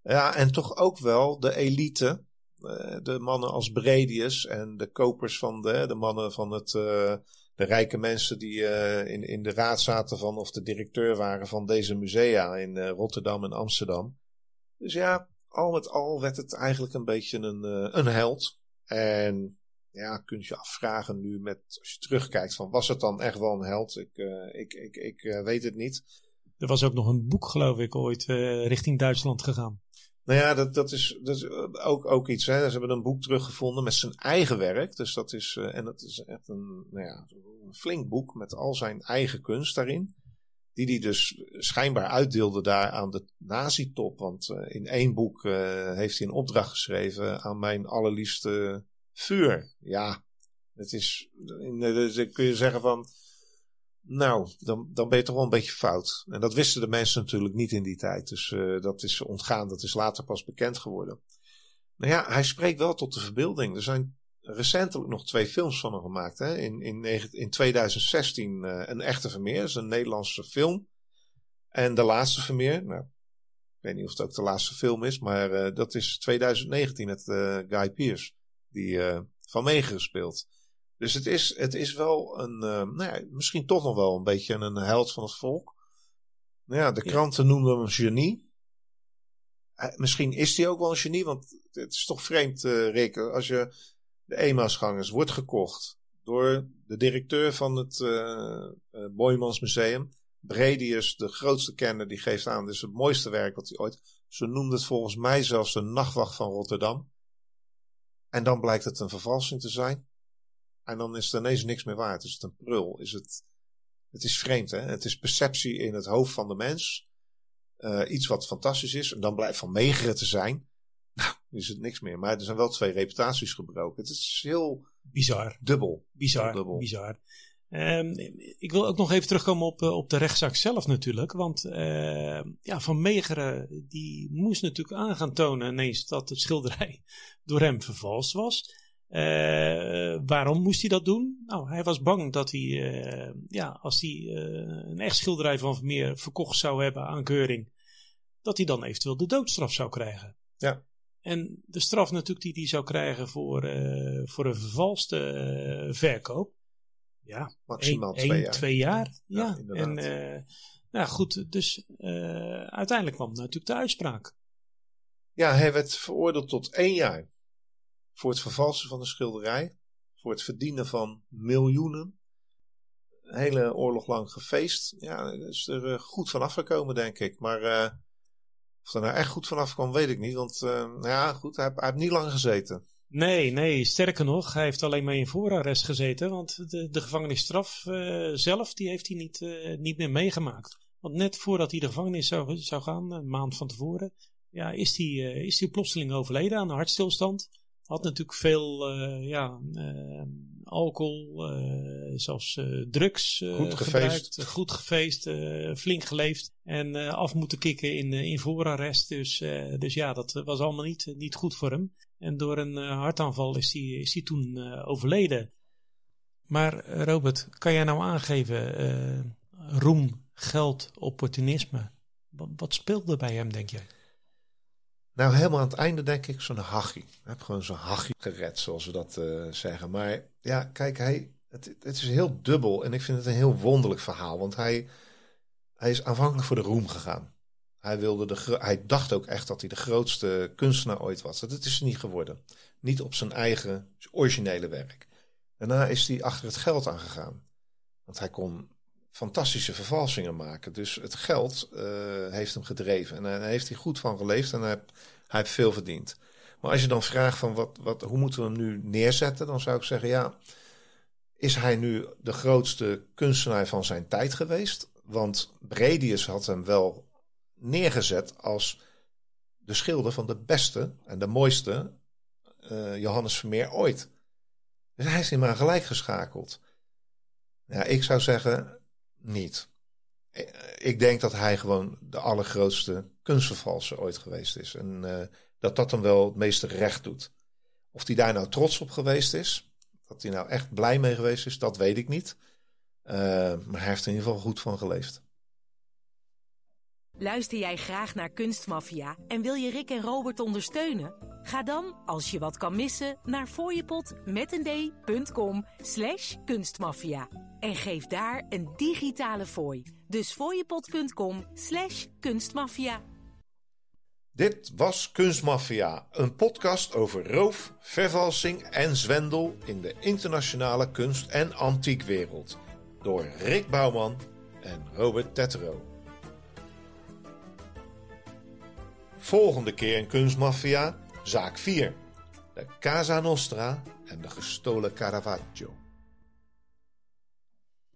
Ja, 0.03 0.35
en 0.35 0.51
toch 0.51 0.75
ook 0.75 0.99
wel 0.99 1.39
de 1.39 1.55
elite, 1.55 2.23
de 3.03 3.17
mannen 3.19 3.49
als 3.49 3.71
Bredius 3.71 4.45
en 4.45 4.77
de 4.77 4.91
kopers 4.91 5.37
van 5.37 5.61
de, 5.61 5.87
de 5.87 5.95
mannen 5.95 6.31
van 6.31 6.51
het 6.51 6.71
de 7.55 7.63
rijke 7.63 7.97
mensen 7.97 8.39
die 8.39 8.59
uh, 8.59 9.07
in, 9.07 9.23
in 9.23 9.43
de 9.43 9.53
raad 9.53 9.81
zaten 9.81 10.17
van 10.17 10.37
of 10.37 10.51
de 10.51 10.61
directeur 10.61 11.15
waren 11.15 11.47
van 11.47 11.65
deze 11.65 11.95
musea 11.95 12.55
in 12.55 12.75
uh, 12.75 12.89
Rotterdam 12.89 13.43
en 13.43 13.51
Amsterdam. 13.51 14.17
Dus 14.77 14.93
ja, 14.93 15.27
al 15.47 15.71
met 15.71 15.89
al 15.89 16.21
werd 16.21 16.37
het 16.37 16.53
eigenlijk 16.53 16.93
een 16.93 17.05
beetje 17.05 17.39
een, 17.39 17.61
uh, 17.65 17.87
een 17.91 18.05
held. 18.05 18.59
En 18.85 19.57
ja, 19.91 20.17
kun 20.17 20.39
je 20.39 20.45
je 20.47 20.57
afvragen 20.57 21.21
nu 21.21 21.39
met, 21.39 21.59
als 21.79 21.91
je 21.91 21.99
terugkijkt 21.99 22.55
van 22.55 22.69
was 22.69 22.87
het 22.87 22.99
dan 22.99 23.21
echt 23.21 23.39
wel 23.39 23.53
een 23.53 23.67
held? 23.67 23.97
Ik, 23.97 24.17
ik, 24.51 24.73
ik, 24.73 24.95
ik 24.95 25.41
weet 25.43 25.63
het 25.63 25.75
niet. 25.75 26.03
Er 26.57 26.67
was 26.67 26.83
ook 26.83 26.93
nog 26.93 27.07
een 27.07 27.27
boek 27.27 27.45
geloof 27.45 27.79
ik 27.79 27.95
ooit 27.95 28.23
richting 28.67 28.99
Duitsland 28.99 29.41
gegaan. 29.41 29.81
Nou 30.25 30.39
ja, 30.39 30.53
dat, 30.53 30.73
dat 30.73 30.91
is, 30.91 31.19
dat 31.21 31.35
is 31.35 31.49
ook, 31.83 32.05
ook 32.05 32.29
iets. 32.29 32.45
Hè. 32.45 32.65
Ze 32.65 32.71
hebben 32.71 32.89
een 32.89 33.01
boek 33.01 33.21
teruggevonden 33.21 33.83
met 33.83 33.93
zijn 33.93 34.13
eigen 34.13 34.57
werk. 34.57 34.95
Dus 34.95 35.13
dat 35.13 35.33
is, 35.33 35.55
uh, 35.59 35.75
en 35.75 35.85
dat 35.85 36.01
is 36.01 36.19
echt 36.19 36.47
een, 36.47 36.85
nou 36.91 37.05
ja, 37.05 37.27
flink 37.71 38.07
boek 38.07 38.33
met 38.35 38.55
al 38.55 38.75
zijn 38.75 39.01
eigen 39.01 39.41
kunst 39.41 39.75
daarin. 39.75 40.15
Die 40.73 40.85
hij 40.85 40.99
dus 40.99 41.43
schijnbaar 41.47 42.07
uitdeelde 42.07 42.61
daar 42.61 42.89
aan 42.89 43.09
de 43.09 43.25
nazi-top. 43.37 44.19
Want 44.19 44.49
uh, 44.49 44.75
in 44.75 44.85
één 44.85 45.13
boek 45.13 45.43
heeft 45.43 46.17
hij 46.17 46.27
een 46.27 46.33
opdracht 46.33 46.69
geschreven 46.69 47.41
aan 47.41 47.59
mijn 47.59 47.85
allerliefste 47.85 48.83
vuur. 49.13 49.73
Ja, 49.79 50.23
het 50.73 50.93
is, 50.93 51.29
kun 52.31 52.45
je 52.45 52.55
zeggen 52.55 52.81
van 52.81 53.07
nou, 54.05 54.49
dan, 54.59 54.89
dan 54.93 55.09
ben 55.09 55.17
je 55.17 55.23
toch 55.23 55.35
wel 55.35 55.43
een 55.43 55.49
beetje 55.49 55.71
fout. 55.71 56.25
En 56.27 56.39
dat 56.39 56.53
wisten 56.53 56.81
de 56.81 56.87
mensen 56.87 57.21
natuurlijk 57.21 57.53
niet 57.53 57.71
in 57.71 57.83
die 57.83 57.95
tijd. 57.95 58.27
Dus 58.27 58.51
uh, 58.51 58.81
dat 58.81 59.03
is 59.03 59.21
ontgaan, 59.21 59.67
dat 59.67 59.83
is 59.83 59.93
later 59.93 60.23
pas 60.23 60.43
bekend 60.43 60.77
geworden. 60.77 61.19
Nou 61.95 62.11
ja, 62.11 62.25
hij 62.27 62.43
spreekt 62.43 62.79
wel 62.79 62.93
tot 62.93 63.13
de 63.13 63.19
verbeelding. 63.19 63.75
Er 63.75 63.83
zijn 63.83 64.17
recentelijk 64.41 65.09
nog 65.09 65.25
twee 65.25 65.47
films 65.47 65.79
van 65.79 65.93
hem 65.93 66.01
gemaakt. 66.01 66.39
Hè? 66.39 66.57
In, 66.57 66.81
in, 66.81 67.31
in 67.31 67.49
2016 67.49 68.63
uh, 68.63 68.81
eh, 68.81 68.89
Een 68.89 69.01
Echte 69.01 69.29
Vermeer, 69.29 69.59
dat 69.59 69.69
is 69.69 69.75
een 69.75 69.87
Nederlandse 69.87 70.43
film. 70.43 70.87
En 71.69 71.95
De 71.95 72.03
Laatste 72.03 72.41
Vermeer, 72.41 72.85
nou, 72.85 73.01
ik 73.01 73.79
weet 73.79 73.95
niet 73.95 74.05
of 74.05 74.11
het 74.11 74.21
ook 74.21 74.33
de 74.33 74.41
laatste 74.41 74.73
film 74.73 75.03
is, 75.03 75.19
maar 75.19 75.51
uh, 75.51 75.75
dat 75.75 75.95
is 75.95 76.17
2019 76.17 77.07
met 77.07 77.23
Guy 77.69 77.89
Pearce, 77.89 78.31
die 78.69 78.99
van 79.39 79.63
meegespeeld. 79.63 80.47
Dus 81.03 81.13
het 81.13 81.25
is, 81.25 81.57
het 81.57 81.73
is 81.73 81.93
wel 81.93 82.39
een, 82.39 82.53
uh, 82.53 82.95
nou 82.95 83.03
ja, 83.03 83.21
misschien 83.29 83.65
toch 83.65 83.83
nog 83.83 83.95
wel 83.95 84.15
een 84.15 84.23
beetje 84.23 84.53
een 84.53 84.75
held 84.75 85.11
van 85.11 85.23
het 85.23 85.35
volk. 85.35 85.75
Nou 86.65 86.81
ja, 86.81 86.91
de 86.91 87.01
kranten 87.01 87.47
noemen 87.47 87.71
hem 87.71 87.81
een 87.81 87.89
genie. 87.89 88.49
Uh, 89.77 89.95
misschien 89.95 90.31
is 90.31 90.57
hij 90.57 90.67
ook 90.67 90.79
wel 90.79 90.89
een 90.89 90.95
genie, 90.95 91.25
want 91.25 91.59
het 91.71 91.93
is 91.93 92.05
toch 92.05 92.21
vreemd, 92.21 92.63
uh, 92.63 92.89
Rick, 92.89 93.17
als 93.17 93.47
je 93.47 93.73
de 94.25 94.35
Emausgangers 94.35 95.09
wordt 95.09 95.31
gekocht 95.31 95.99
door 96.23 96.67
de 96.85 96.97
directeur 96.97 97.53
van 97.53 97.75
het 97.75 97.97
Boymans 99.11 99.59
Museum. 99.59 100.09
Bredius, 100.39 101.15
de 101.15 101.27
grootste 101.27 101.73
kenner, 101.73 102.07
die 102.07 102.19
geeft 102.19 102.47
aan, 102.47 102.65
dit 102.65 102.73
is 102.73 102.81
het 102.81 102.93
mooiste 102.93 103.29
werk 103.29 103.55
wat 103.55 103.69
hij 103.69 103.77
ooit... 103.77 104.01
Ze 104.27 104.45
noemde 104.45 104.75
het 104.75 104.85
volgens 104.85 105.15
mij 105.15 105.43
zelfs 105.43 105.73
de 105.73 105.81
nachtwacht 105.81 106.35
van 106.35 106.49
Rotterdam. 106.49 107.11
En 108.29 108.43
dan 108.43 108.59
blijkt 108.59 108.83
het 108.83 108.99
een 108.99 109.09
vervalsing 109.09 109.61
te 109.61 109.69
zijn. 109.69 110.07
En 110.83 110.97
dan 110.97 111.15
is 111.15 111.33
er 111.33 111.39
ineens 111.39 111.63
niks 111.63 111.83
meer 111.83 111.95
waard. 111.95 112.23
Is 112.23 112.33
het 112.33 112.43
een 112.43 112.55
prul? 112.55 112.99
Is 112.99 113.11
het, 113.11 113.43
het 114.09 114.23
is 114.23 114.39
vreemd, 114.39 114.71
hè? 114.71 114.79
Het 114.79 115.05
is 115.05 115.17
perceptie 115.17 115.77
in 115.77 115.93
het 115.93 116.05
hoofd 116.05 116.33
van 116.33 116.47
de 116.47 116.55
mens. 116.55 117.07
Uh, 117.77 118.01
iets 118.07 118.27
wat 118.27 118.47
fantastisch 118.47 118.93
is. 118.93 119.13
En 119.13 119.19
dan 119.19 119.35
blijft 119.35 119.57
van 119.57 119.71
megeren 119.71 120.15
te 120.15 120.25
zijn. 120.25 120.67
Nou, 121.13 121.33
is 121.51 121.67
het 121.67 121.79
niks 121.79 121.99
meer. 121.99 122.19
Maar 122.19 122.33
er 122.33 122.41
zijn 122.41 122.57
wel 122.57 122.69
twee 122.69 122.91
reputaties 122.91 123.53
gebroken. 123.53 124.01
Het 124.01 124.11
is 124.11 124.39
heel 124.43 124.87
bizar. 125.01 125.57
Dubbel. 125.61 126.05
Bizar. 126.11 126.53
dubbel. 126.53 126.77
Bizar. 126.77 127.19
Um, 127.69 128.13
ik 128.57 128.71
wil 128.71 128.87
ook 128.87 128.97
nog 128.97 129.11
even 129.11 129.27
terugkomen 129.27 129.65
op, 129.65 129.81
uh, 129.81 129.89
op 129.89 130.09
de 130.09 130.17
rechtszaak 130.17 130.55
zelf 130.55 130.87
natuurlijk. 130.87 131.31
Want 131.31 131.65
uh, 131.65 132.41
ja, 132.61 132.79
Van 132.79 133.01
Megeren 133.01 133.85
die 133.89 134.31
moest 134.31 134.61
natuurlijk 134.61 134.97
aan 134.97 135.15
gaan 135.15 135.33
tonen 135.33 135.71
ineens 135.71 136.05
dat 136.05 136.29
het 136.29 136.39
schilderij 136.39 137.03
door 137.43 137.59
hem 137.59 137.81
vervalst 137.81 138.33
was. 138.33 138.81
Uh, 139.13 140.19
waarom 140.25 140.61
moest 140.61 140.81
hij 140.81 140.89
dat 140.89 141.05
doen? 141.05 141.43
Nou, 141.45 141.69
hij 141.69 141.83
was 141.83 142.01
bang 142.01 142.33
dat 142.33 142.51
hij, 142.51 142.61
uh, 142.61 143.33
ja, 143.47 143.67
als 143.81 144.01
hij 144.01 144.11
uh, 144.11 144.35
een 144.89 144.99
echt 144.99 145.15
schilderij 145.15 145.59
van 145.59 145.75
Vermeer 145.75 146.17
verkocht 146.17 146.57
zou 146.57 146.83
hebben 146.83 147.03
aan 147.03 147.23
Keuring, 147.23 147.71
dat 148.41 148.57
hij 148.57 148.65
dan 148.65 148.83
eventueel 148.83 149.17
de 149.17 149.25
doodstraf 149.25 149.73
zou 149.73 149.89
krijgen. 149.89 150.35
Ja. 150.57 150.83
En 151.19 151.63
de 151.65 151.79
straf 151.79 152.11
natuurlijk 152.11 152.41
die 152.41 152.53
hij 152.53 152.67
zou 152.67 152.83
krijgen 152.83 153.27
voor, 153.27 153.61
voor 154.23 154.45
een 154.45 154.55
vervalste 154.55 155.87
verkoop. 155.91 156.53
Ja, 157.23 157.55
maximaal 157.65 158.13
twee, 158.13 158.31
één, 158.31 158.41
jaar. 158.41 158.51
twee 158.51 158.75
jaar. 158.75 159.17
Ja, 159.25 159.57
ja 159.67 159.73
en 159.73 159.93
nou 160.91 161.07
goed, 161.07 161.51
dus 161.51 161.83
uiteindelijk 162.65 163.15
kwam 163.15 163.33
natuurlijk 163.33 163.65
de 163.65 163.75
uitspraak. 163.75 164.35
Ja, 165.33 165.55
hij 165.55 165.73
werd 165.73 165.95
veroordeeld 165.95 166.49
tot 166.49 166.73
één 166.73 166.93
jaar 166.93 167.31
voor 168.13 168.31
het 168.31 168.39
vervalsen 168.39 168.89
van 168.89 168.99
de 168.99 169.05
schilderij, 169.05 169.75
voor 170.15 170.31
het 170.31 170.43
verdienen 170.43 170.87
van 170.87 171.23
miljoenen. 171.27 172.17
Een 173.23 173.39
hele 173.39 173.73
oorlog 173.73 174.07
lang 174.07 174.31
gefeest. 174.31 174.95
Ja, 174.99 175.31
is 175.31 175.67
er 175.67 175.85
uh, 175.85 175.99
goed 175.99 176.29
van 176.29 176.41
afgekomen, 176.41 176.95
denk 176.95 177.19
ik. 177.19 177.39
Maar 177.39 177.61
uh, 177.61 177.89
of 178.83 178.93
er 178.93 179.01
nou 179.01 179.13
echt 179.15 179.29
goed 179.29 179.47
vanaf 179.47 179.73
kwam, 179.73 179.91
weet 179.91 180.09
ik 180.09 180.19
niet. 180.19 180.33
Want 180.33 180.61
uh, 180.63 180.69
nou 180.71 181.07
ja, 181.07 181.33
goed, 181.33 181.55
hij, 181.55 181.71
hij 181.75 181.85
heeft 181.85 181.97
niet 181.97 182.11
lang 182.11 182.31
gezeten. 182.31 182.87
Nee, 183.07 183.51
nee, 183.51 183.85
sterker 183.85 184.25
nog, 184.25 184.53
hij 184.53 184.63
heeft 184.63 184.83
alleen 184.83 185.03
maar 185.03 185.15
in 185.15 185.27
voorarrest 185.27 185.83
gezeten. 185.83 186.29
Want 186.29 186.71
de, 186.71 186.89
de 186.89 187.01
gevangenisstraf 187.01 187.81
zelf, 188.33 188.73
die 188.73 188.89
heeft 188.89 189.07
hij 189.07 189.17
niet, 189.17 189.39
niet 189.79 189.97
meer 189.97 190.11
meegemaakt. 190.11 190.77
Want 190.99 191.15
net 191.15 191.37
voordat 191.37 191.71
hij 191.71 191.79
de 191.79 191.85
gevangenis 191.85 192.27
zou, 192.27 192.57
zou 192.57 192.81
gaan, 192.81 193.11
een 193.11 193.27
maand 193.27 193.57
van 193.57 193.67
tevoren, 193.67 194.13
ja, 194.49 194.71
is 194.71 194.97
hij 194.97 195.07
is 195.45 195.57
die 195.57 195.69
plotseling 195.69 196.11
overleden 196.11 196.57
aan 196.57 196.69
een 196.69 196.75
hartstilstand. 196.75 197.49
Had 197.85 198.03
natuurlijk 198.03 198.37
veel 198.37 198.91
uh, 198.91 199.27
ja, 199.27 199.59
uh, 199.73 200.21
alcohol, 200.63 201.51
uh, 201.51 202.13
zelfs 202.15 202.59
drugs 202.91 203.43
goed 203.55 203.73
gebruikt. 203.73 204.43
Goed 204.43 204.71
gefeest, 204.71 205.29
flink 205.79 206.03
geleefd. 206.03 206.53
En 206.63 206.95
af 206.95 207.33
moeten 207.33 207.57
kicken 207.57 207.97
in, 207.97 208.13
in 208.13 208.39
voorarrest. 208.39 209.09
Dus, 209.09 209.37
dus 209.77 209.93
ja, 209.93 210.13
dat 210.13 210.31
was 210.45 210.59
allemaal 210.59 210.85
niet, 210.85 211.13
niet 211.17 211.35
goed 211.35 211.55
voor 211.55 211.71
hem. 211.71 211.91
En 212.17 212.37
door 212.37 212.57
een 212.57 212.75
hartaanval 212.75 213.57
is 213.57 213.73
hij 213.73 213.81
is 213.81 214.11
die 214.11 214.23
toen 214.23 214.57
overleden. 214.83 215.51
Maar 216.45 217.03
Robert, 217.03 217.47
kan 217.49 217.73
jij 217.73 217.83
nou 217.83 218.01
aangeven, 218.01 219.37
roem, 219.69 220.25
geld, 220.33 220.91
opportunisme. 220.95 221.91
Wat, 222.29 222.49
wat 222.55 222.73
speelde 222.73 223.17
bij 223.17 223.35
hem, 223.35 223.51
denk 223.51 223.69
jij? 223.69 223.85
Nou, 225.13 225.35
helemaal 225.35 225.59
aan 225.59 225.67
het 225.67 225.77
einde 225.77 226.03
denk 226.03 226.27
ik 226.27 226.41
zo'n 226.41 226.57
hachie. 226.57 227.01
Ik 227.01 227.19
heb 227.23 227.41
gewoon 227.41 227.63
zo'n 227.63 227.75
hachie 227.75 228.15
gered, 228.17 228.59
zoals 228.59 228.85
we 228.85 228.91
dat 228.91 229.17
uh, 229.19 229.51
zeggen. 229.51 229.89
Maar 229.89 230.23
ja, 230.39 230.63
kijk, 230.63 230.97
hij, 230.97 231.31
het, 231.49 231.75
het, 231.79 231.95
is 231.95 232.01
heel 232.07 232.39
dubbel 232.41 232.85
en 232.85 232.93
ik 232.93 233.01
vind 233.01 233.17
het 233.17 233.27
een 233.27 233.33
heel 233.33 233.55
wonderlijk 233.57 234.01
verhaal. 234.01 234.39
Want 234.39 234.55
hij, 234.55 234.87
hij 235.75 235.89
is 235.89 236.03
aanvankelijk 236.03 236.47
voor 236.47 236.55
de 236.55 236.61
roem 236.61 236.87
gegaan. 236.87 237.33
Hij, 237.79 237.99
wilde 237.99 238.25
de, 238.25 238.57
hij 238.59 238.85
dacht 238.85 239.13
ook 239.13 239.25
echt 239.25 239.47
dat 239.47 239.59
hij 239.59 239.69
de 239.69 239.75
grootste 239.75 240.51
kunstenaar 240.55 241.01
ooit 241.01 241.21
was. 241.21 241.39
Dat 241.39 241.65
is 241.65 241.81
niet 241.81 241.97
geworden. 241.97 242.43
Niet 242.79 243.01
op 243.01 243.13
zijn 243.13 243.31
eigen 243.31 243.95
originele 244.11 244.67
werk. 244.67 245.07
Daarna 245.57 245.87
is 245.87 246.07
hij 246.07 246.23
achter 246.23 246.45
het 246.45 246.57
geld 246.57 246.87
aangegaan. 246.87 247.43
Want 248.03 248.19
hij 248.19 248.29
kon 248.29 248.69
fantastische 249.13 249.73
vervalsingen 249.73 250.35
maken. 250.35 250.73
Dus 250.73 250.95
het 250.95 251.15
geld 251.15 251.69
uh, 251.73 251.81
heeft 252.29 252.53
hem 252.53 252.63
gedreven. 252.63 253.17
En 253.17 253.23
daar 253.23 253.41
heeft 253.41 253.67
hij 253.67 253.77
goed 253.77 253.99
van 253.99 254.17
geleefd 254.17 254.53
en 254.53 254.61
hij, 254.61 254.81
hij 255.27 255.39
heeft 255.39 255.51
veel 255.51 255.71
verdiend. 255.71 256.17
Maar 256.59 256.71
als 256.71 256.81
je 256.81 256.87
dan 256.87 257.03
vraagt 257.03 257.37
van 257.37 257.53
wat, 257.53 257.77
wat, 257.81 258.01
hoe 258.01 258.17
moeten 258.17 258.39
we 258.39 258.45
hem 258.45 258.57
nu 258.57 258.81
neerzetten, 258.83 259.47
dan 259.47 259.59
zou 259.59 259.77
ik 259.77 259.83
zeggen 259.83 260.07
ja, 260.07 260.37
is 261.35 261.55
hij 261.55 261.75
nu 261.75 262.07
de 262.21 262.33
grootste 262.33 263.05
kunstenaar 263.13 263.67
van 263.67 263.85
zijn 263.85 264.07
tijd 264.07 264.33
geweest? 264.33 264.89
Want 265.03 265.53
Bredius 265.59 266.25
had 266.25 266.45
hem 266.45 266.65
wel 266.65 267.09
neergezet 267.55 268.41
als 268.41 268.81
de 269.57 269.73
schilder 269.73 270.11
van 270.11 270.27
de 270.27 270.35
beste 270.35 270.93
en 271.05 271.19
de 271.19 271.27
mooiste 271.27 271.93
uh, 272.71 272.97
Johannes 272.97 273.39
Vermeer 273.39 273.71
ooit. 273.71 274.09
Dus 274.95 275.05
hij 275.05 275.19
is 275.19 275.29
hem 275.29 275.39
maar 275.39 275.55
gelijk 275.55 275.83
geschakeld. 275.83 276.59
Ja, 277.65 277.83
ik 277.83 278.03
zou 278.03 278.19
zeggen, 278.19 278.82
niet. 279.23 279.67
Eh, 280.31 280.43
ik 280.77 280.99
denk 280.99 281.21
dat 281.21 281.31
hij 281.31 281.57
gewoon 281.57 281.97
de 282.01 282.19
allergrootste 282.19 283.05
kunstvervalser 283.21 283.99
ooit 283.99 284.17
geweest 284.17 284.57
is. 284.57 284.75
En 284.75 285.01
uh, 285.05 285.21
dat 285.59 285.75
dat 285.75 285.91
hem 285.91 286.01
wel 286.01 286.25
het 286.25 286.35
meeste 286.35 286.67
recht 286.67 287.03
doet. 287.03 287.31
Of 287.91 288.07
hij 288.07 288.15
daar 288.15 288.33
nou 288.33 288.49
trots 288.49 288.79
op 288.79 288.89
geweest 288.89 289.33
is, 289.33 289.71
dat 290.05 290.21
hij 290.21 290.31
nou 290.31 290.49
echt 290.49 290.73
blij 290.73 290.99
mee 290.99 291.15
geweest 291.15 291.45
is, 291.45 291.59
dat 291.59 291.77
weet 291.77 291.97
ik 291.97 292.07
niet. 292.07 292.35
Uh, 293.05 293.13
maar 293.65 293.79
hij 293.79 293.89
heeft 293.89 294.01
er 294.01 294.11
in 294.11 294.13
ieder 294.13 294.27
geval 294.29 294.45
goed 294.45 294.59
van 294.59 294.77
geleefd. 294.77 295.21
Luister 297.17 297.57
jij 297.57 297.77
graag 297.77 298.15
naar 298.15 298.29
Kunstmafia 298.29 299.15
en 299.27 299.41
wil 299.41 299.53
je 299.53 299.69
Rick 299.69 299.89
en 299.89 300.01
Robert 300.01 300.39
ondersteunen? 300.39 301.13
Ga 301.43 301.63
dan, 301.63 301.95
als 302.05 302.31
je 302.31 302.39
wat 302.39 302.57
kan 302.57 302.75
missen, 302.75 303.17
naar 303.23 303.47
fooiepot 303.47 304.13
met 304.25 304.51
een 304.51 304.93
d.com 305.23 305.65
slash 305.77 306.35
kunstmafia. 306.45 307.27
En 307.59 307.75
geef 307.75 308.07
daar 308.07 308.45
een 308.49 308.69
digitale 308.75 309.45
fooi. 309.45 309.83
Dus 310.07 310.31
fooiepot.com 310.31 311.45
slash 311.53 312.05
kunstmafia. 312.19 313.01
Dit 314.31 314.71
was 314.75 315.11
Kunstmafia, 315.11 316.07
een 316.11 316.35
podcast 316.35 316.95
over 316.95 317.31
roof, 317.31 317.73
vervalsing 317.79 318.61
en 318.61 318.95
zwendel 318.95 319.57
in 319.65 319.81
de 319.81 319.95
internationale 319.99 320.91
kunst- 320.91 321.31
en 321.31 321.53
antiekwereld. 321.53 322.57
Door 323.01 323.27
Rick 323.37 323.69
Bouwman 323.69 324.17
en 324.61 324.87
Robert 324.93 325.35
Tettero. 325.35 325.92
Volgende 329.23 329.73
keer 329.73 329.97
in 329.97 330.07
Kunstmafia, 330.07 330.95
zaak 331.23 331.57
4. 331.57 331.93
De 332.53 332.65
Casa 332.79 333.19
Nostra 333.19 333.83
en 334.05 334.21
de 334.21 334.29
gestolen 334.29 334.93
Caravaggio. 334.93 335.82